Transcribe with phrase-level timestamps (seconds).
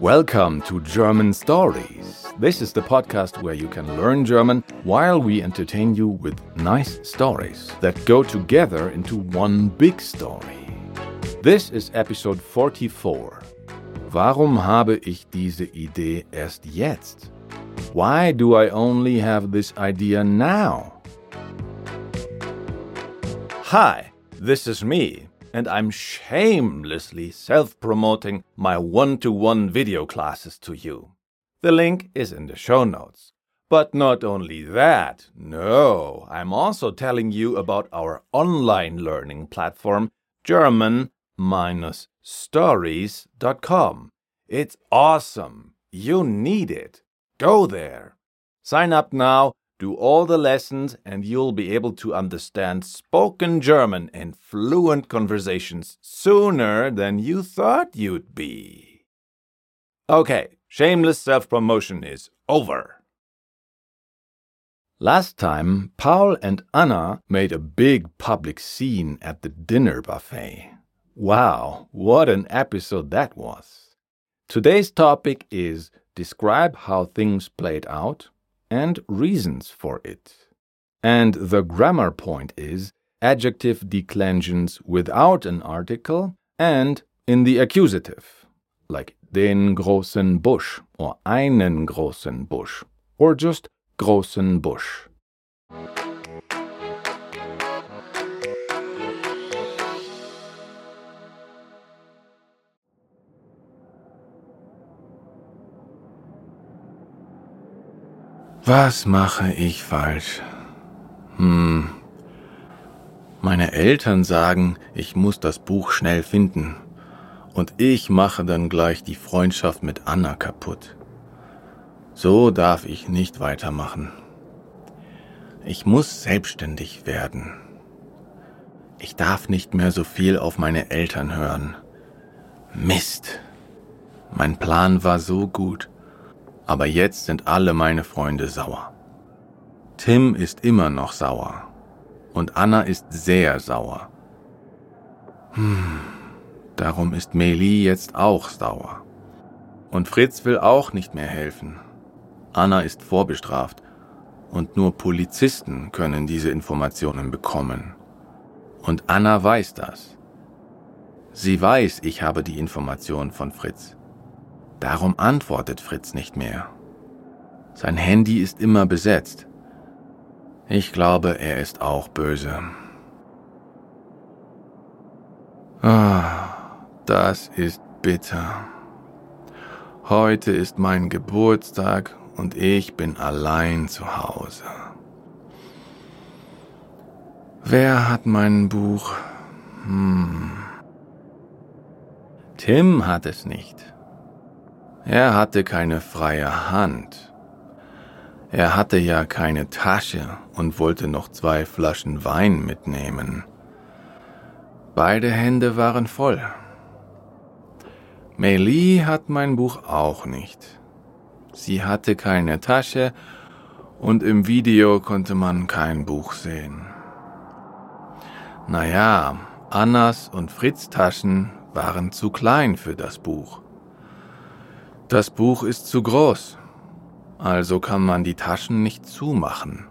[0.00, 2.26] Welcome to German Stories.
[2.38, 6.98] This is the podcast where you can learn German while we entertain you with nice
[7.02, 10.68] stories that go together into one big story.
[11.42, 13.42] This is episode 44.
[14.10, 17.30] Warum habe ich diese Idee erst jetzt?
[17.92, 21.02] Why do I only have this idea now?
[23.64, 30.58] Hi, this is me, and I'm shamelessly self promoting my one to one video classes
[30.60, 31.12] to you.
[31.62, 33.32] The link is in the show notes.
[33.68, 40.10] But not only that, no, I'm also telling you about our online learning platform,
[40.42, 41.10] German
[42.22, 44.10] stories.com.
[44.48, 45.74] It's awesome.
[45.92, 47.02] You need it.
[47.38, 48.16] Go there.
[48.62, 54.10] Sign up now do all the lessons, and you'll be able to understand spoken German
[54.14, 59.06] in fluent conversations sooner than you thought you'd be.
[60.08, 63.02] Okay, shameless self promotion is over.
[64.98, 70.74] Last time, Paul and Anna made a big public scene at the dinner buffet.
[71.14, 73.96] Wow, what an episode that was!
[74.46, 78.28] Today's topic is describe how things played out
[78.70, 80.48] and reasons for it.
[81.02, 88.46] And the grammar point is adjective declensions without an article and in the accusative,
[88.88, 92.84] like den großen Busch or einen großen Busch
[93.18, 95.08] or just großen Busch.
[108.72, 110.40] Was mache ich falsch?
[111.38, 111.90] Hm.
[113.42, 116.76] Meine Eltern sagen, ich muss das Buch schnell finden.
[117.52, 120.94] Und ich mache dann gleich die Freundschaft mit Anna kaputt.
[122.14, 124.12] So darf ich nicht weitermachen.
[125.64, 127.54] Ich muss selbstständig werden.
[129.00, 131.74] Ich darf nicht mehr so viel auf meine Eltern hören.
[132.72, 133.40] Mist.
[134.32, 135.90] Mein Plan war so gut
[136.70, 138.92] aber jetzt sind alle meine Freunde sauer.
[139.96, 141.64] Tim ist immer noch sauer
[142.32, 144.08] und Anna ist sehr sauer.
[145.54, 145.98] Hm,
[146.76, 149.02] darum ist Meli jetzt auch sauer.
[149.90, 151.80] Und Fritz will auch nicht mehr helfen.
[152.52, 153.82] Anna ist vorbestraft
[154.52, 157.96] und nur Polizisten können diese Informationen bekommen.
[158.82, 160.16] Und Anna weiß das.
[161.32, 163.96] Sie weiß, ich habe die Information von Fritz.
[164.80, 166.68] Darum antwortet Fritz nicht mehr.
[167.74, 169.46] Sein Handy ist immer besetzt.
[170.68, 172.58] Ich glaube, er ist auch böse.
[175.82, 176.48] Ah,
[177.06, 178.64] das ist bitter.
[180.08, 184.64] Heute ist mein Geburtstag und ich bin allein zu Hause.
[187.64, 189.12] Wer hat mein Buch?
[189.84, 190.50] Hm.
[192.56, 193.92] Tim hat es nicht.
[195.04, 197.32] Er hatte keine freie Hand.
[198.52, 203.44] Er hatte ja keine Tasche und wollte noch zwei Flaschen Wein mitnehmen.
[204.94, 206.42] Beide Hände waren voll.
[208.36, 210.80] Meili hat mein Buch auch nicht.
[211.52, 213.12] Sie hatte keine Tasche
[213.98, 216.86] und im Video konnte man kein Buch sehen.
[218.66, 219.36] Naja,
[219.70, 223.60] Annas und Fritz Taschen waren zu klein für das Buch.
[225.10, 226.56] Das Buch ist zu groß,
[227.36, 229.86] also kann man die Taschen nicht zumachen.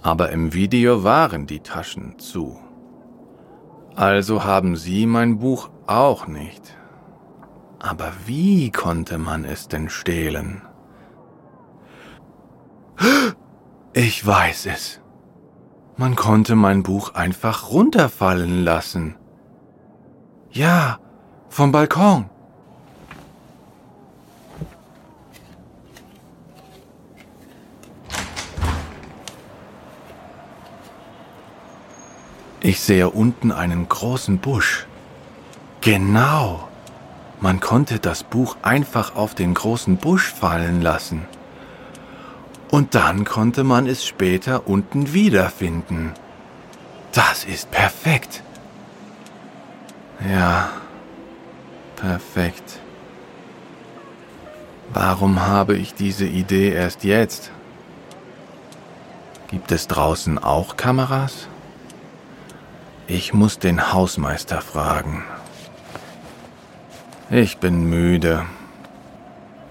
[0.00, 2.58] Aber im Video waren die Taschen zu.
[3.94, 6.74] Also haben Sie mein Buch auch nicht.
[7.78, 10.62] Aber wie konnte man es denn stehlen?
[13.92, 15.02] Ich weiß es.
[15.98, 19.16] Man konnte mein Buch einfach runterfallen lassen.
[20.50, 20.98] Ja,
[21.50, 22.30] vom Balkon.
[32.70, 34.86] Ich sehe unten einen großen Busch.
[35.80, 36.68] Genau.
[37.40, 41.26] Man konnte das Buch einfach auf den großen Busch fallen lassen.
[42.70, 46.12] Und dann konnte man es später unten wiederfinden.
[47.10, 48.44] Das ist perfekt.
[50.30, 50.68] Ja,
[51.96, 52.78] perfekt.
[54.94, 57.50] Warum habe ich diese Idee erst jetzt?
[59.48, 61.49] Gibt es draußen auch Kameras?
[63.12, 65.24] Ich muss den Hausmeister fragen.
[67.28, 68.46] Ich bin müde.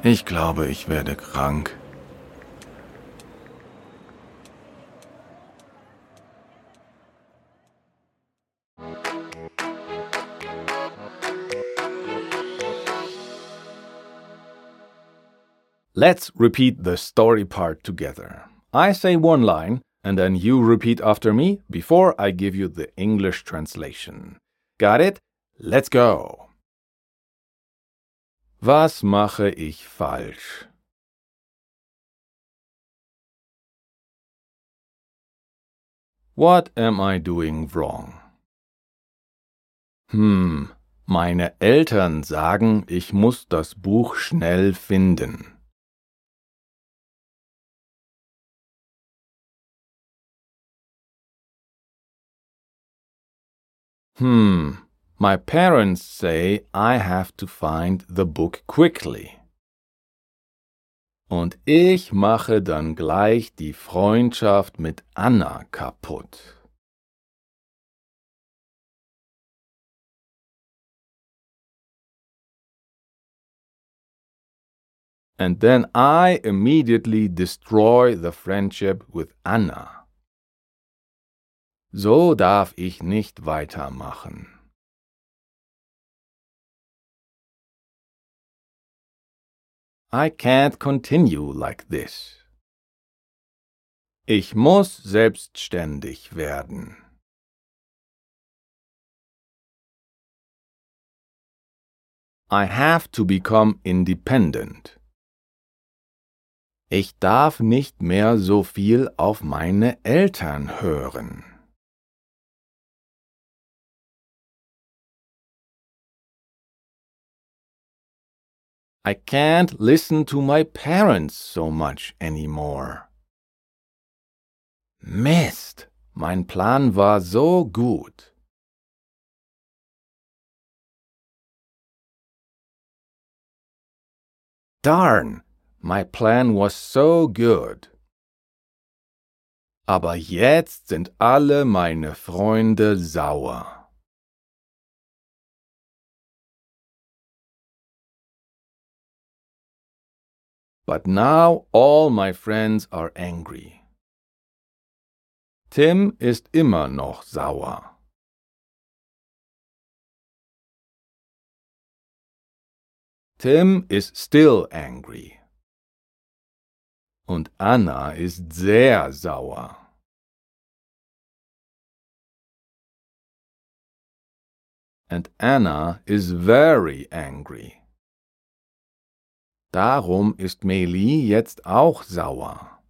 [0.03, 1.73] Ich glaube, ich werde krank.
[15.93, 18.49] Let's repeat the story part together.
[18.73, 22.89] I say one line, and then you repeat after me before I give you the
[22.95, 24.37] English translation.
[24.79, 25.19] Got it?
[25.59, 26.49] Let's go.
[28.61, 30.65] Was mache ich falsch?
[36.35, 38.13] What am I doing wrong?
[40.11, 40.69] Hm,
[41.05, 45.58] meine Eltern sagen, ich muss das Buch schnell finden.
[54.19, 54.71] Hmm,
[55.17, 59.39] my parents say I have to find the book quickly.
[61.29, 66.57] Und ich mache dann gleich die Freundschaft mit Anna kaputt.
[75.37, 79.98] And then I immediately destroy the friendship with Anna.
[81.91, 84.47] So darf ich nicht weitermachen.
[90.11, 92.45] I can't continue like this.
[94.27, 96.97] Ich muss selbstständig werden.
[102.51, 104.99] I have to become independent.
[106.91, 111.43] Ich darf nicht mehr so viel auf meine Eltern hören.
[119.09, 123.09] I can't listen to my parents so much anymore.
[125.01, 128.31] Mist, mein Plan war so gut.
[134.83, 135.41] Darn,
[135.81, 137.87] my plan was so good.
[139.87, 143.78] Aber jetzt sind alle meine Freunde sauer.
[150.89, 153.83] But now all my friends are angry.
[155.69, 157.91] Tim ist immer noch sauer.
[163.37, 165.39] Tim is still angry.
[167.27, 169.77] Und Anna ist sehr sauer.
[175.07, 177.78] And Anna is very angry.
[179.71, 182.81] Darum ist Meli jetzt auch sauer.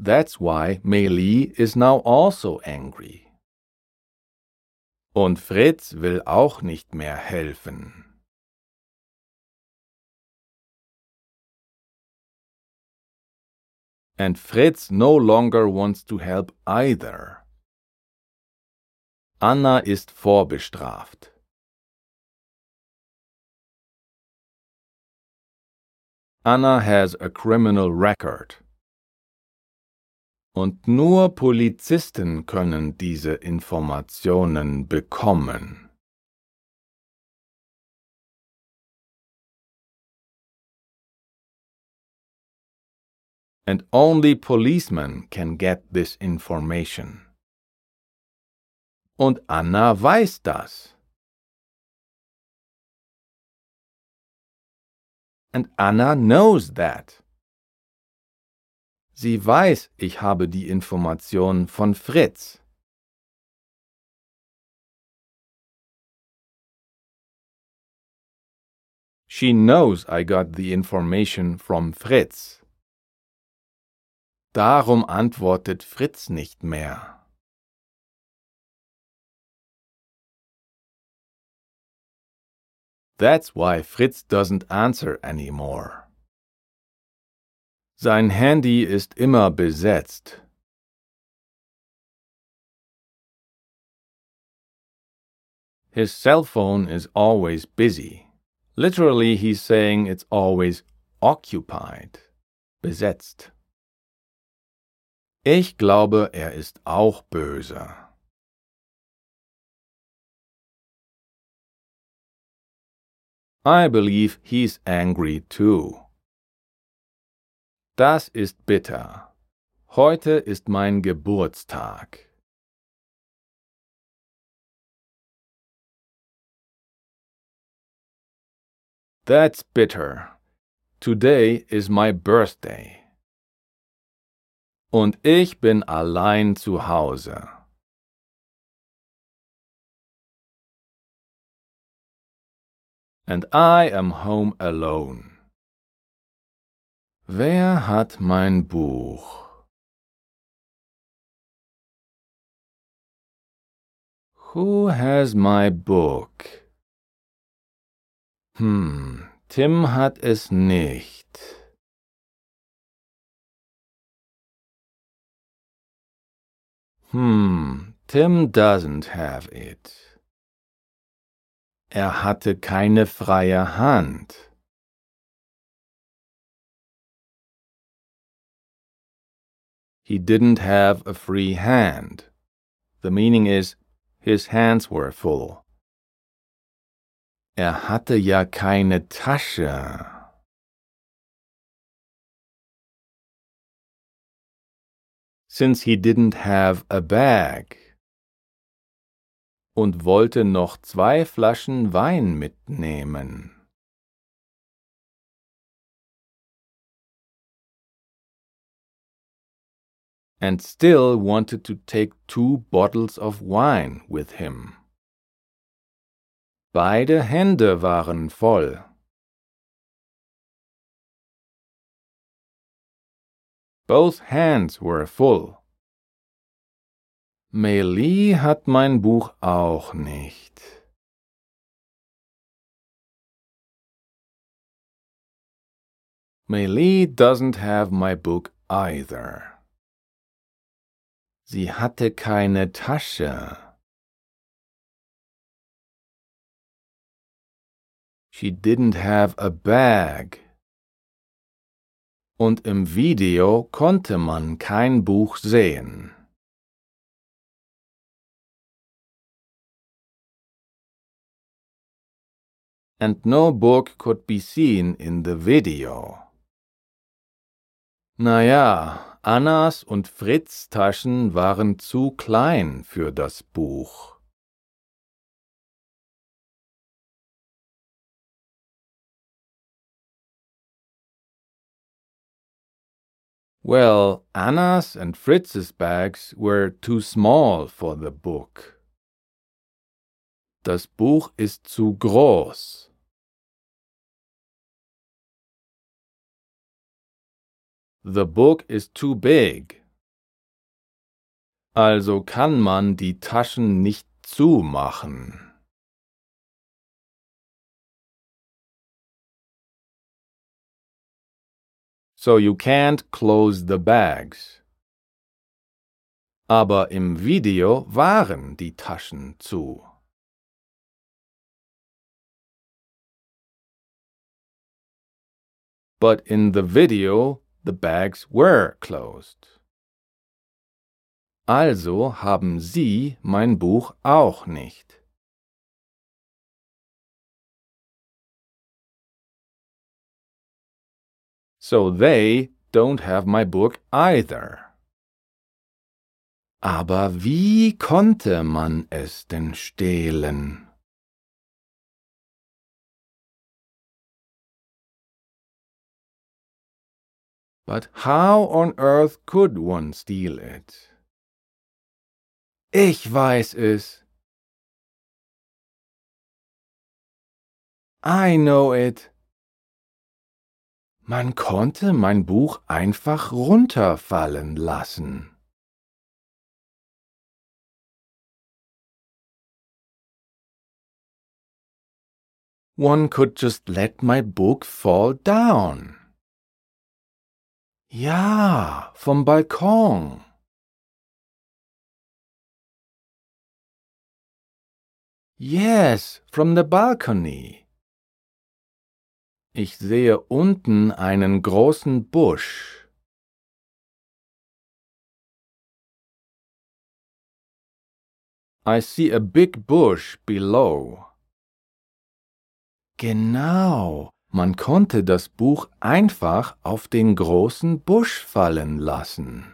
[0.00, 3.26] That's why Meli is now also angry.
[5.12, 8.04] Und Fritz will auch nicht mehr helfen.
[14.16, 17.37] And Fritz no longer wants to help either.
[19.40, 21.32] Anna ist vorbestraft.
[26.44, 28.56] Anna has a criminal record.
[30.56, 35.88] Und nur Polizisten können diese Informationen bekommen.
[43.68, 47.27] And only policemen can get this information.
[49.20, 50.94] Und Anna weiß das.
[55.52, 57.24] And Anna knows that.
[59.14, 62.60] Sie weiß, ich habe die Information von Fritz.
[69.26, 72.62] She knows I got the information from Fritz.
[74.52, 77.27] Darum antwortet Fritz nicht mehr.
[83.18, 86.08] That's why Fritz doesn't answer anymore.
[87.96, 90.40] Sein Handy ist immer besetzt.
[95.90, 98.28] His cell phone is always busy.
[98.76, 100.84] Literally, he's saying it's always
[101.20, 102.20] occupied.
[102.80, 103.50] Besetzt.
[105.44, 108.07] Ich glaube, er ist auch böse.
[113.64, 116.00] I believe he's angry too.
[117.96, 119.28] Das ist bitter.
[119.96, 122.28] Heute ist mein Geburtstag.
[129.26, 130.38] That's bitter.
[131.00, 133.00] Today is my birthday.
[134.90, 137.57] Und ich bin allein zu Hause.
[143.30, 145.36] And I am home alone.
[147.26, 149.66] Wer hat mein Buch?
[154.54, 156.48] Who has my book?
[158.56, 161.38] Hm, Tim hat es nicht.
[167.10, 170.07] Hmm, Tim doesn't have it.
[171.90, 174.50] Er hatte keine freie Hand.
[180.02, 182.30] He didn't have a free hand.
[183.02, 183.76] The meaning is,
[184.20, 185.64] his hands were full.
[187.56, 190.06] Er hatte ja keine Tasche.
[195.48, 197.87] Since he didn't have a bag.
[199.78, 203.54] Und wollte noch zwei Flaschen Wein mitnehmen.
[210.40, 214.76] and still wanted to take two bottles of wine with him.
[216.72, 218.84] Beide Hände waren voll.
[223.86, 225.57] Both hands were full.
[227.50, 230.60] Meili hat mein Buch auch nicht.
[236.46, 239.62] Meili doesn't have my book either.
[241.44, 243.56] Sie hatte keine Tasche.
[248.30, 250.38] She didn't have a bag.
[252.38, 256.14] Und im Video konnte man kein Buch sehen.
[263.00, 266.18] And no book could be seen in the video.
[268.18, 274.18] Naja, Annas und Fritz Taschen waren zu klein für das Buch.
[283.62, 288.80] Well, Anna's and Fritz's bags were too small for the book.
[290.64, 292.87] Das Buch ist zu groß.
[298.10, 299.82] The book is too big.
[301.74, 305.52] Also kann man die Taschen nicht zumachen.
[312.16, 314.62] So you can't close the bags.
[316.48, 319.84] Aber im Video waren die Taschen zu.
[326.00, 329.60] But in the video The bags were closed.
[331.46, 335.04] Also haben Sie mein Buch auch nicht.
[341.58, 344.72] So they don't have my book either.
[346.62, 350.67] Aber wie konnte man es denn stehlen?
[357.68, 360.88] But how on earth could one steal it?
[362.72, 364.02] Ich weiß es.
[368.02, 369.10] I know it.
[371.02, 375.36] Man konnte mein Buch einfach runterfallen lassen.
[382.78, 385.97] One could just let my book fall down.
[387.90, 390.22] Ja, vom Balkon.
[395.38, 397.66] Yes, from the balcony.
[399.54, 402.86] Ich sehe unten einen großen Busch.
[408.66, 411.06] I see a big bush below.
[412.98, 419.52] Genau, man konnte das Buch einfach auf den großen Busch fallen lassen.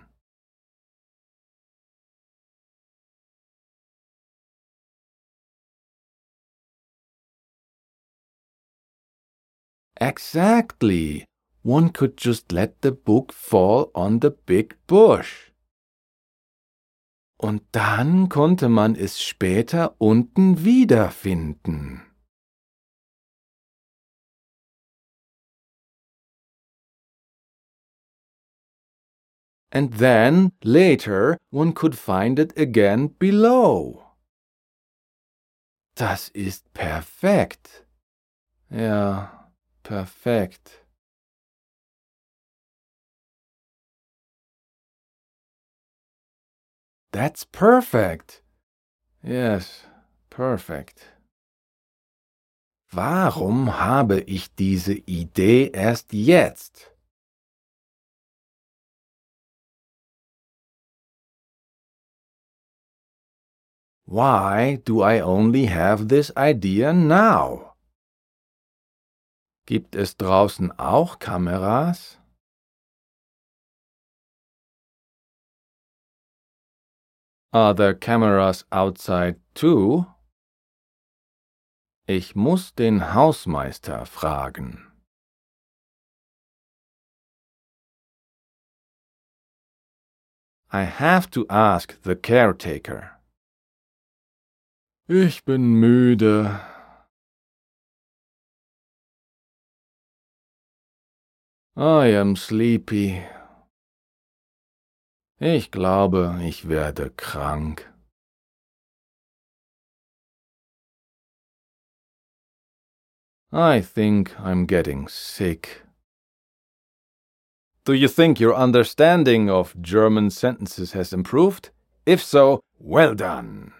[10.01, 11.25] Exactly.
[11.63, 15.53] One could just let the book fall on the big bush.
[17.39, 22.03] Und dann konnte man es später unten wiederfinden.
[29.75, 34.05] And then, later, one could find it again below.
[35.97, 37.85] Das ist perfekt.
[38.71, 39.45] Ja.
[39.85, 40.83] Perfekt.
[47.13, 48.43] That's perfect.
[49.23, 49.85] Yes,
[50.31, 51.13] perfect.
[52.91, 56.94] Warum habe ich diese Idee erst jetzt?
[64.07, 67.75] Why do I only have this idea now?
[69.67, 72.19] Gibt es draußen auch Kameras?
[77.53, 80.07] Are there cameras outside too?
[82.07, 84.93] Ich muss den Hausmeister fragen.
[90.71, 93.14] I have to ask the caretaker.
[95.07, 96.61] Ich bin müde.
[101.77, 103.23] I am sleepy.
[105.39, 107.93] Ich glaube, ich werde krank.
[113.53, 115.83] I think I'm getting sick.
[117.85, 121.73] Do you think your understanding of German sentences has improved?
[122.07, 123.75] If so, well done.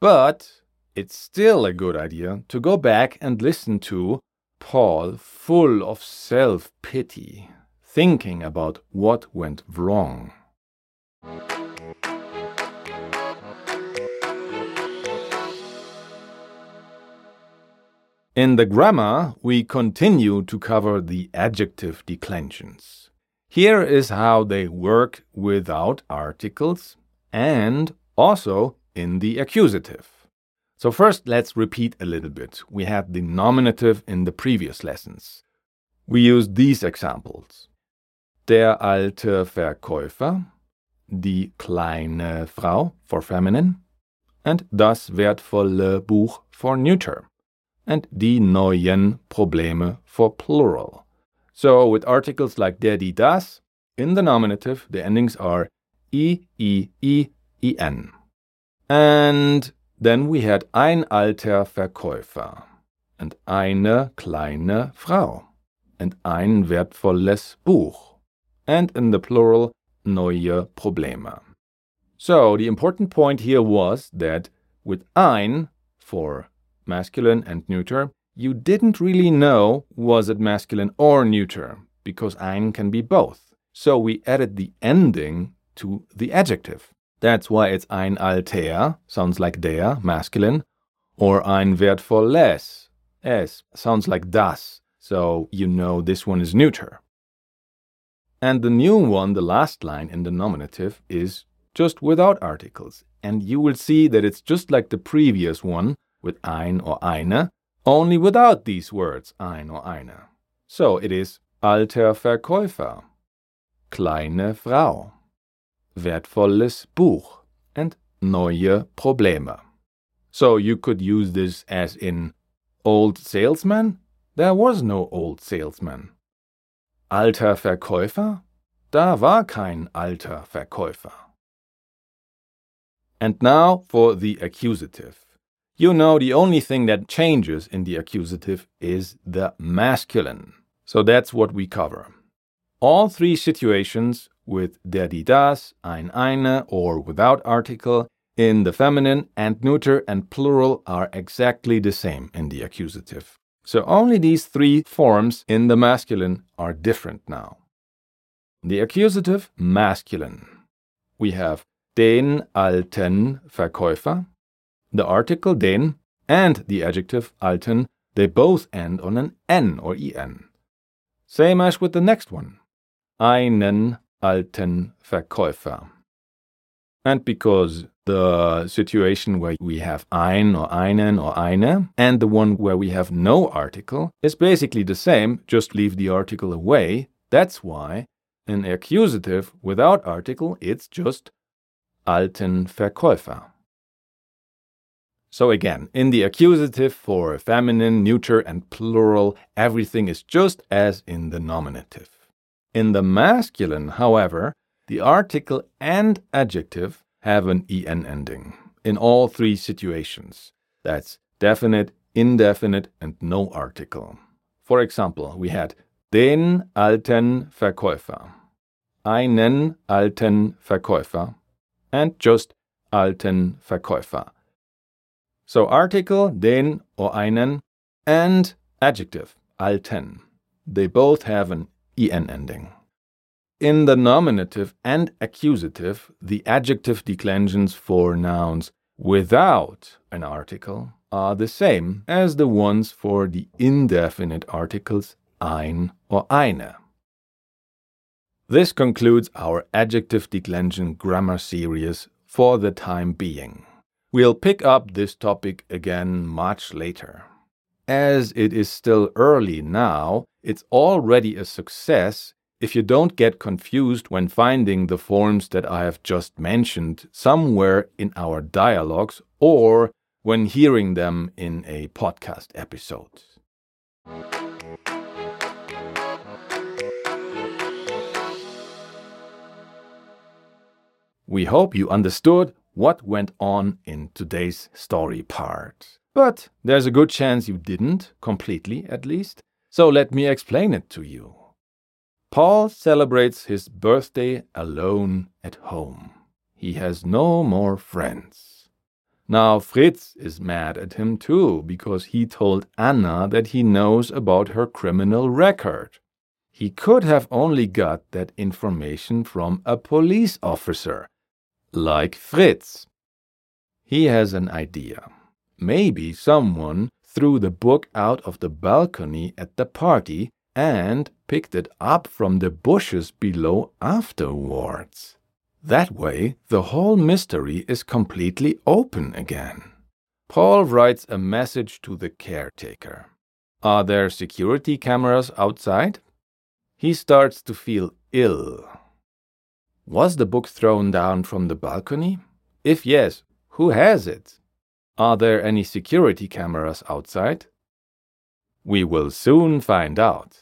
[0.00, 0.62] But
[0.94, 4.20] it's still a good idea to go back and listen to
[4.58, 7.50] Paul, full of self pity,
[7.82, 10.32] thinking about what went wrong.
[18.36, 23.10] In the grammar, we continue to cover the adjective declensions.
[23.48, 26.96] Here is how they work without articles
[27.32, 30.19] and also in the accusative.
[30.80, 32.62] So, first, let's repeat a little bit.
[32.70, 35.44] We had the nominative in the previous lessons.
[36.06, 37.68] We used these examples.
[38.46, 40.46] Der alte Verkäufer,
[41.10, 43.82] die kleine Frau for feminine,
[44.42, 47.28] and das wertvolle Buch for neuter,
[47.86, 51.04] and die neuen Probleme for plural.
[51.52, 53.60] So, with articles like der, die, das,
[53.98, 55.68] in the nominative, the endings are
[56.10, 56.46] in.
[58.88, 62.62] And then we had ein alter Verkäufer
[63.18, 65.44] and eine kleine Frau
[65.98, 68.16] and ein wertvolles Buch
[68.66, 69.72] and in the plural
[70.04, 71.40] neue Probleme.
[72.16, 74.48] So the important point here was that
[74.84, 76.48] with ein for
[76.86, 82.90] masculine and neuter, you didn't really know was it masculine or neuter because ein can
[82.90, 83.52] be both.
[83.72, 86.92] So we added the ending to the adjective.
[87.20, 90.64] That's why it's ein alter, sounds like der, masculine,
[91.18, 92.88] or ein wertvolles,
[93.22, 97.00] es, sounds like das, so you know this one is neuter.
[98.40, 103.04] And the new one, the last line in the nominative, is just without articles.
[103.22, 107.50] And you will see that it's just like the previous one with ein or eine,
[107.84, 110.28] only without these words ein or eine.
[110.66, 113.02] So it is alter Verkäufer,
[113.90, 115.12] kleine Frau
[116.00, 119.60] wertvolles Buch and neue Probleme.
[120.30, 122.32] So you could use this as in
[122.84, 123.98] old salesman?
[124.36, 126.10] There was no old salesman.
[127.10, 128.42] Alter Verkäufer?
[128.90, 131.12] Da war kein alter Verkäufer.
[133.20, 135.26] And now for the accusative.
[135.76, 140.52] You know the only thing that changes in the accusative is the masculine.
[140.84, 142.12] So that's what we cover.
[142.80, 149.28] All three situations with der, die, das, ein, eine, or without article in the feminine
[149.36, 153.38] and neuter and plural are exactly the same in the accusative.
[153.64, 157.58] So only these three forms in the masculine are different now.
[158.62, 160.46] The accusative masculine.
[161.18, 164.26] We have den alten Verkäufer,
[164.92, 165.94] the article den,
[166.28, 170.48] and the adjective alten They both end on an N or EN.
[171.26, 172.58] Same as with the next one.
[173.20, 175.88] Einen alten Verkäufer.
[177.04, 182.56] And because the situation where we have ein or einen or eine and the one
[182.56, 187.64] where we have no article is basically the same, just leave the article away, that's
[187.64, 188.06] why
[188.46, 191.30] an accusative without article it's just
[192.06, 193.44] alten Verkäufer.
[195.32, 201.30] So again, in the accusative for feminine, neuter, and plural, everything is just as in
[201.30, 202.19] the nominative.
[202.72, 204.52] In the masculine, however,
[204.86, 208.54] the article and adjective have an en ending
[208.84, 210.52] in all three situations.
[210.84, 214.18] That's definite, indefinite, and no article.
[214.62, 215.74] For example, we had
[216.12, 218.32] den alten Verkäufer,
[219.04, 221.34] einen alten Verkäufer,
[221.92, 222.54] and just
[222.92, 224.30] alten Verkäufer.
[225.46, 227.60] So article, den or einen,
[228.06, 230.20] and adjective, alten.
[230.66, 231.66] They both have an
[232.08, 232.72] en ending.
[233.60, 241.48] In the nominative and accusative, the adjective declensions for nouns without an article are the
[241.48, 246.76] same as the ones for the indefinite articles ein or eine.
[248.48, 253.66] This concludes our adjective declension grammar series for the time being.
[254.12, 257.24] We'll pick up this topic again much later.
[257.86, 264.08] As it is still early now, it's already a success if you don't get confused
[264.08, 269.90] when finding the forms that I have just mentioned somewhere in our dialogues or
[270.22, 273.22] when hearing them in a podcast episode.
[281.26, 285.98] We hope you understood what went on in today's story part.
[286.12, 290.90] But there's a good chance you didn't, completely at least, so let me explain it
[290.90, 291.34] to you.
[292.30, 296.10] Paul celebrates his birthday alone at home.
[296.54, 298.68] He has no more friends.
[299.26, 304.48] Now Fritz is mad at him too because he told Anna that he knows about
[304.48, 305.98] her criminal record.
[306.50, 311.08] He could have only got that information from a police officer
[311.72, 312.86] like Fritz.
[313.84, 315.10] He has an idea.
[315.58, 321.68] Maybe someone threw the book out of the balcony at the party and picked it
[321.80, 325.16] up from the bushes below afterwards.
[325.62, 329.62] That way, the whole mystery is completely open again.
[330.28, 333.06] Paul writes a message to the caretaker.
[333.62, 335.98] Are there security cameras outside?
[336.76, 338.64] He starts to feel ill
[339.90, 342.18] was the book thrown down from the balcony?
[342.62, 344.38] If yes, who has it?
[344.98, 347.46] Are there any security cameras outside?
[348.64, 350.38] We will soon find out.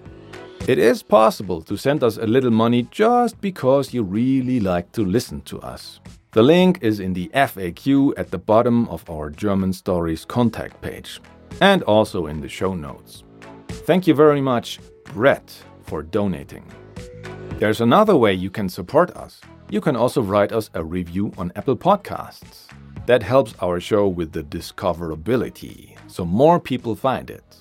[0.66, 5.04] It is possible to send us a little money just because you really like to
[5.04, 6.00] listen to us.
[6.30, 11.20] The link is in the FAQ at the bottom of our German Stories contact page
[11.60, 13.24] and also in the show notes.
[13.68, 16.64] Thank you very much, Brett, for donating.
[17.58, 19.40] There's another way you can support us.
[19.70, 22.66] You can also write us a review on Apple Podcasts.
[23.06, 27.56] That helps our show with the discoverability, so more people find it.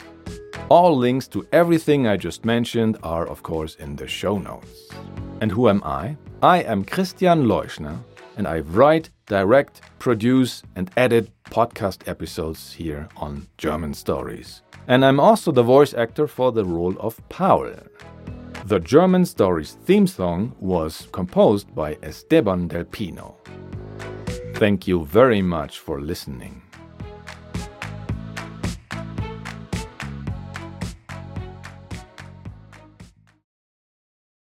[0.69, 4.89] All links to everything I just mentioned are, of course, in the show notes.
[5.39, 6.17] And who am I?
[6.43, 7.97] I am Christian Leuschner,
[8.37, 14.61] and I write, direct, produce, and edit podcast episodes here on German Stories.
[14.87, 17.71] And I'm also the voice actor for the role of Paul.
[18.65, 23.35] The German Stories theme song was composed by Esteban Del Pino.
[24.55, 26.66] Thank you very much for listening.